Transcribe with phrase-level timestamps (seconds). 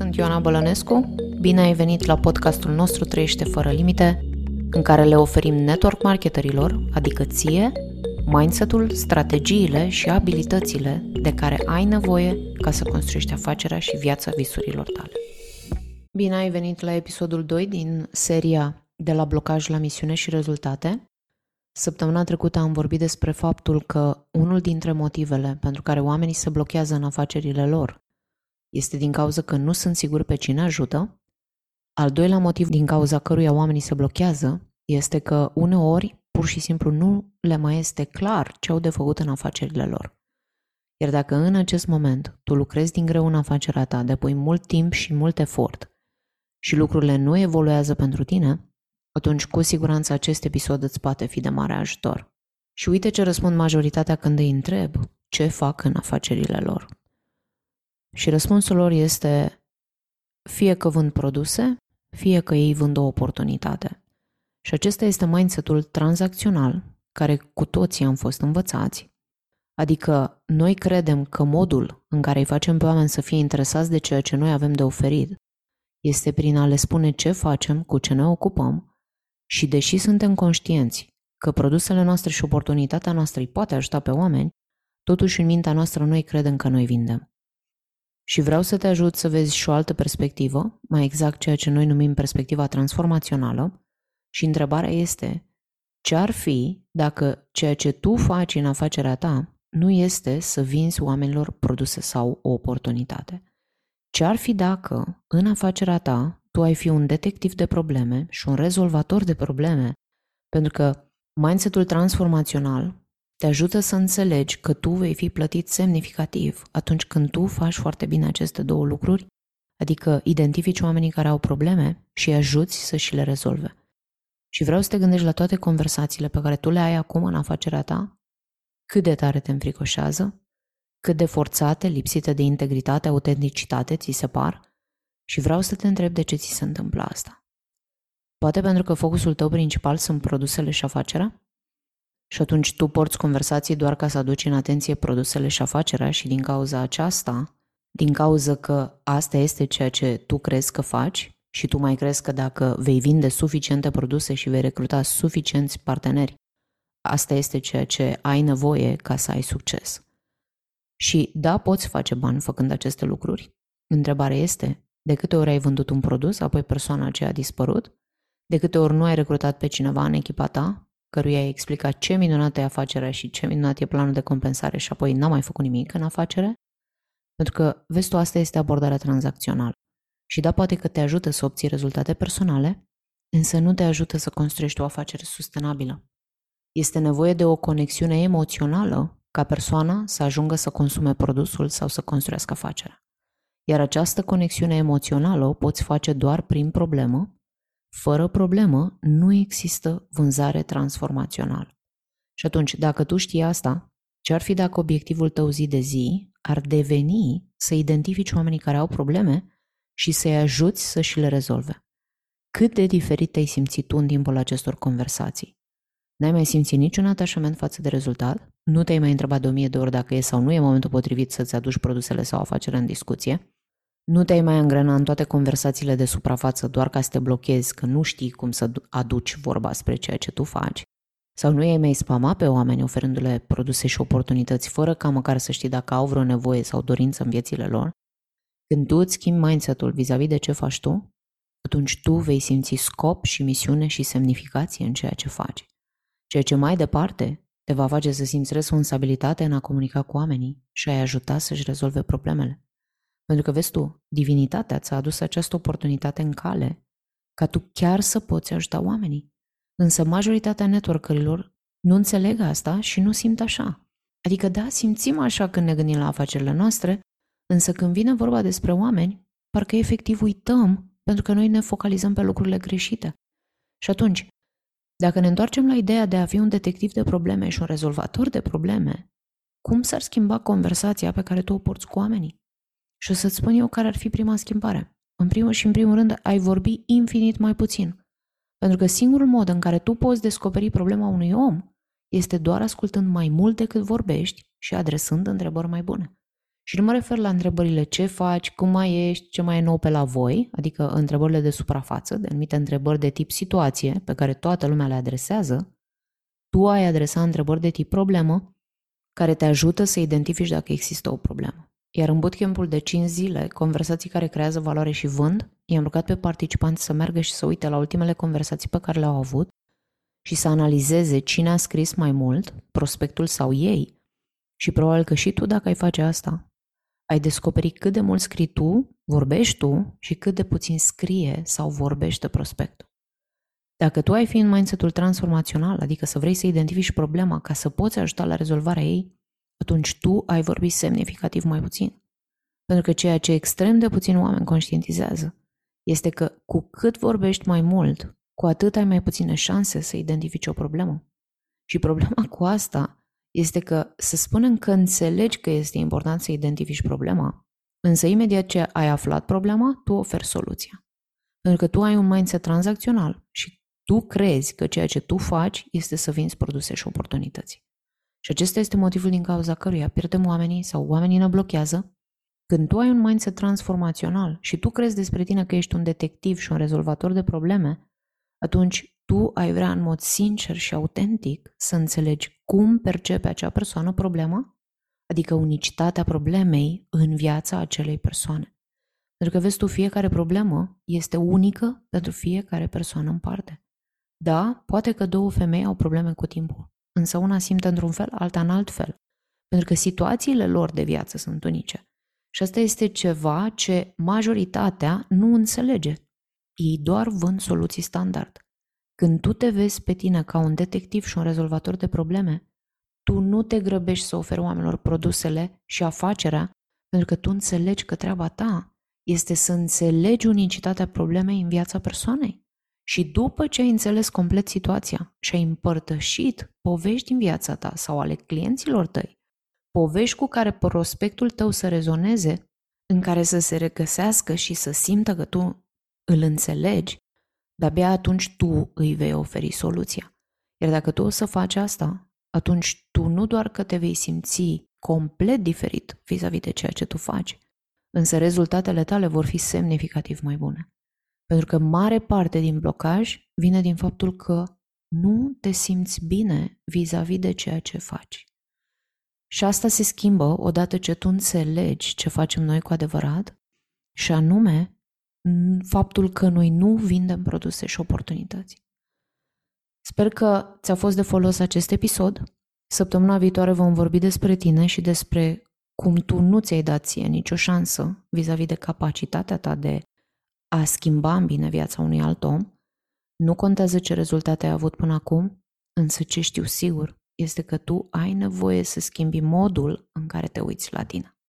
[0.00, 1.14] Sunt Ioana Bălănescu.
[1.40, 4.24] Bine ai venit la podcastul nostru Trăiește fără limite,
[4.70, 7.72] în care le oferim network marketerilor, adică ție,
[8.26, 14.90] mindset-ul, strategiile și abilitățile de care ai nevoie ca să construiești afacerea și viața visurilor
[14.90, 15.12] tale.
[16.12, 21.10] Bine ai venit la episodul 2 din seria De la blocaj la misiune și rezultate.
[21.72, 26.94] Săptămâna trecută am vorbit despre faptul că unul dintre motivele pentru care oamenii se blochează
[26.94, 28.00] în afacerile lor
[28.70, 31.20] este din cauza că nu sunt siguri pe cine ajută.
[31.92, 36.90] Al doilea motiv din cauza căruia oamenii se blochează este că uneori pur și simplu
[36.90, 40.18] nu le mai este clar ce au de făcut în afacerile lor.
[40.96, 44.92] Iar dacă în acest moment tu lucrezi din greu în afacerea ta, depui mult timp
[44.92, 45.94] și mult efort
[46.62, 48.74] și lucrurile nu evoluează pentru tine,
[49.12, 52.34] atunci cu siguranță acest episod îți poate fi de mare ajutor.
[52.76, 54.94] Și uite ce răspund majoritatea când îi întreb
[55.28, 56.99] ce fac în afacerile lor.
[58.16, 59.62] Și răspunsul lor este
[60.50, 61.76] fie că vând produse,
[62.16, 64.04] fie că ei vând o oportunitate.
[64.60, 69.10] Și acesta este mindsetul tranzacțional care cu toții am fost învățați.
[69.74, 73.98] Adică noi credem că modul în care îi facem pe oameni să fie interesați de
[73.98, 75.36] ceea ce noi avem de oferit
[76.00, 78.98] este prin a le spune ce facem, cu ce ne ocupăm
[79.50, 84.50] și deși suntem conștienți că produsele noastre și oportunitatea noastră îi poate ajuta pe oameni,
[85.02, 87.29] totuși în mintea noastră noi credem că noi vindem.
[88.30, 91.70] Și vreau să te ajut să vezi și o altă perspectivă, mai exact ceea ce
[91.70, 93.84] noi numim perspectiva transformațională.
[94.34, 95.50] Și întrebarea este,
[96.00, 101.02] ce ar fi dacă ceea ce tu faci în afacerea ta nu este să vinzi
[101.02, 103.42] oamenilor produse sau o oportunitate?
[104.10, 108.48] Ce ar fi dacă în afacerea ta tu ai fi un detectiv de probleme și
[108.48, 109.92] un rezolvator de probleme?
[110.48, 112.99] Pentru că mindsetul transformațional
[113.40, 118.06] te ajută să înțelegi că tu vei fi plătit semnificativ atunci când tu faci foarte
[118.06, 119.26] bine aceste două lucruri,
[119.78, 123.76] adică identifici oamenii care au probleme și îi ajuți să și le rezolve.
[124.52, 127.34] Și vreau să te gândești la toate conversațiile pe care tu le ai acum în
[127.34, 128.20] afacerea ta,
[128.84, 130.40] cât de tare te înfricoșează,
[131.00, 134.74] cât de forțate, lipsite de integritate, autenticitate ți se par
[135.28, 137.44] și vreau să te întreb de ce ți se întâmplă asta.
[138.38, 141.39] Poate pentru că focusul tău principal sunt produsele și afacerea?
[142.32, 146.28] Și atunci tu porți conversații doar ca să aduci în atenție produsele și afacerea și
[146.28, 147.54] din cauza aceasta,
[147.90, 152.22] din cauza că asta este ceea ce tu crezi că faci și tu mai crezi
[152.22, 156.34] că dacă vei vinde suficiente produse și vei recruta suficienți parteneri,
[157.00, 160.04] asta este ceea ce ai nevoie ca să ai succes.
[161.00, 163.50] Și da, poți face bani făcând aceste lucruri.
[163.94, 167.92] Întrebarea este, de câte ori ai vândut un produs, apoi persoana aceea a dispărut?
[168.46, 172.14] De câte ori nu ai recrutat pe cineva în echipa ta căruia ai explicat ce
[172.14, 175.64] minunată e afacerea și ce minunat e planul de compensare și apoi n-a mai făcut
[175.64, 176.54] nimic în afacere?
[177.34, 179.72] Pentru că, vezi tu, asta este abordarea tranzacțională.
[180.30, 182.88] Și da, poate că te ajută să obții rezultate personale,
[183.36, 186.04] însă nu te ajută să construiești o afacere sustenabilă.
[186.72, 192.00] Este nevoie de o conexiune emoțională ca persoana să ajungă să consume produsul sau să
[192.00, 193.04] construiască afacerea.
[193.68, 197.39] Iar această conexiune emoțională o poți face doar prin problemă
[197.90, 201.78] fără problemă, nu există vânzare transformațională.
[202.38, 206.30] Și atunci, dacă tu știi asta, ce ar fi dacă obiectivul tău zi de zi
[206.40, 209.58] ar deveni să identifici oamenii care au probleme
[209.98, 211.84] și să-i ajuți să și le rezolve?
[212.50, 215.58] Cât de diferit te-ai simțit tu în timpul acestor conversații?
[216.16, 218.48] N-ai mai simțit niciun atașament față de rezultat?
[218.62, 220.90] Nu te-ai mai întrebat de o mie de ori dacă e sau nu e momentul
[220.90, 223.54] potrivit să-ți aduci produsele sau afacerea în discuție?
[224.04, 227.86] Nu te-ai mai angrena în toate conversațiile de suprafață doar ca să te blochezi că
[227.86, 230.82] nu știi cum să aduci vorba spre ceea ce tu faci.
[231.38, 235.52] Sau nu ai mai spama pe oameni oferându-le produse și oportunități fără ca măcar să
[235.52, 237.90] știi dacă au vreo nevoie sau dorință în viețile lor.
[238.66, 241.14] Când tu îți schimbi mindset-ul vis-a-vis de ce faci tu,
[241.64, 245.66] atunci tu vei simți scop și misiune și semnificație în ceea ce faci.
[246.26, 250.62] Ceea ce mai departe te va face să simți responsabilitate în a comunica cu oamenii
[250.72, 252.64] și a-i ajuta să-și rezolve problemele.
[253.30, 256.82] Pentru că, vezi tu, divinitatea ți-a adus această oportunitate în cale
[257.34, 259.32] ca tu chiar să poți ajuta oamenii.
[259.82, 263.86] Însă majoritatea networkerilor nu înțeleg asta și nu simt așa.
[264.26, 267.00] Adică da, simțim așa când ne gândim la afacerile noastre,
[267.52, 272.22] însă când vine vorba despre oameni, parcă efectiv uităm pentru că noi ne focalizăm pe
[272.22, 273.14] lucrurile greșite.
[273.82, 274.28] Și atunci,
[274.96, 278.28] dacă ne întoarcem la ideea de a fi un detectiv de probleme și un rezolvator
[278.28, 279.10] de probleme,
[279.60, 282.39] cum s-ar schimba conversația pe care tu o porți cu oamenii?
[283.02, 284.96] Și o să-ți spun eu care ar fi prima schimbare.
[285.18, 288.06] În primul și în primul rând, ai vorbi infinit mai puțin.
[288.58, 291.62] Pentru că singurul mod în care tu poți descoperi problema unui om
[292.08, 296.14] este doar ascultând mai mult decât vorbești și adresând întrebări mai bune.
[296.66, 299.78] Și nu mă refer la întrebările ce faci, cum mai ești, ce mai e nou
[299.78, 304.34] pe la voi, adică întrebările de suprafață, de anumite întrebări de tip situație, pe care
[304.34, 305.78] toată lumea le adresează.
[306.48, 308.56] Tu ai adresa întrebări de tip problemă,
[309.12, 311.69] care te ajută să identifici dacă există o problemă.
[311.90, 316.16] Iar în bootcamp-ul de 5 zile, conversații care creează valoare și vând, i-am rugat pe
[316.16, 319.48] participanți să meargă și să uite la ultimele conversații pe care le-au avut
[320.26, 323.98] și să analizeze cine a scris mai mult, prospectul sau ei.
[324.60, 326.50] Și probabil că și tu, dacă ai face asta,
[327.10, 331.70] ai descoperi cât de mult scrii tu, vorbești tu și cât de puțin scrie sau
[331.70, 332.88] vorbește prospectul.
[333.76, 337.68] Dacă tu ai fi în mindset-ul transformațional, adică să vrei să identifici problema ca să
[337.68, 339.19] poți ajuta la rezolvarea ei,
[339.60, 342.02] atunci tu ai vorbit semnificativ mai puțin.
[342.64, 345.34] Pentru că ceea ce extrem de puțin oameni conștientizează
[345.82, 350.46] este că cu cât vorbești mai mult, cu atât ai mai puține șanse să identifici
[350.46, 351.04] o problemă.
[351.68, 356.82] Și problema cu asta este că să spunem că înțelegi că este important să identifici
[356.82, 357.48] problema,
[357.80, 360.84] însă imediat ce ai aflat problema, tu oferi soluția.
[361.40, 365.66] Pentru că tu ai un mindset tranzacțional și tu crezi că ceea ce tu faci
[365.70, 367.64] este să vinzi produse și oportunități.
[368.24, 371.94] Și acesta este motivul din cauza căruia pierdem oamenii sau oamenii ne blochează.
[372.46, 376.38] Când tu ai un mindset transformațional și tu crezi despre tine că ești un detectiv
[376.38, 377.90] și un rezolvator de probleme,
[378.38, 383.92] atunci tu ai vrea în mod sincer și autentic să înțelegi cum percepe acea persoană
[383.92, 384.58] problema,
[385.10, 388.54] adică unicitatea problemei în viața acelei persoane.
[389.16, 393.64] Pentru că vezi tu, fiecare problemă este unică pentru fiecare persoană în parte.
[394.16, 398.40] Da, poate că două femei au probleme cu timpul, însă una simte într-un fel, alta
[398.40, 398.96] în alt fel,
[399.48, 401.84] pentru că situațiile lor de viață sunt unice.
[402.34, 405.94] Și asta este ceva ce majoritatea nu înțelege.
[406.54, 408.38] Ei doar vând soluții standard.
[408.94, 412.44] Când tu te vezi pe tine ca un detectiv și un rezolvator de probleme,
[413.02, 416.50] tu nu te grăbești să oferi oamenilor produsele și afacerea,
[416.88, 422.44] pentru că tu înțelegi că treaba ta este să înțelegi unicitatea problemei în viața persoanei.
[422.90, 428.00] Și după ce ai înțeles complet situația și ai împărtășit povești în viața ta sau
[428.00, 429.18] ale clienților tăi,
[429.70, 432.50] povești cu care prospectul tău să rezoneze,
[432.92, 435.40] în care să se regăsească și să simtă că tu
[436.12, 436.96] îl înțelegi,
[437.54, 440.14] de-abia atunci tu îi vei oferi soluția.
[440.62, 444.64] Iar dacă tu o să faci asta, atunci tu nu doar că te vei simți
[444.78, 447.38] complet diferit vis-a-vis de ceea ce tu faci,
[447.90, 450.72] însă rezultatele tale vor fi semnificativ mai bune.
[451.30, 454.44] Pentru că mare parte din blocaj vine din faptul că
[454.88, 458.24] nu te simți bine vis-a-vis de ceea ce faci.
[459.32, 463.40] Și asta se schimbă odată ce tu înțelegi ce facem noi cu adevărat
[463.96, 464.80] și anume
[465.68, 468.64] faptul că noi nu vindem produse și oportunități.
[469.86, 472.22] Sper că ți-a fost de folos acest episod.
[472.70, 475.42] Săptămâna viitoare vom vorbi despre tine și despre
[475.74, 479.89] cum tu nu ți-ai dat ție nicio șansă vis-a-vis de capacitatea ta de
[480.56, 482.52] a schimba în bine viața unui alt om.
[483.16, 485.44] Nu contează ce rezultate ai avut până acum,
[485.80, 490.40] însă ce știu sigur este că tu ai nevoie să schimbi modul în care te
[490.40, 491.18] uiți la tine.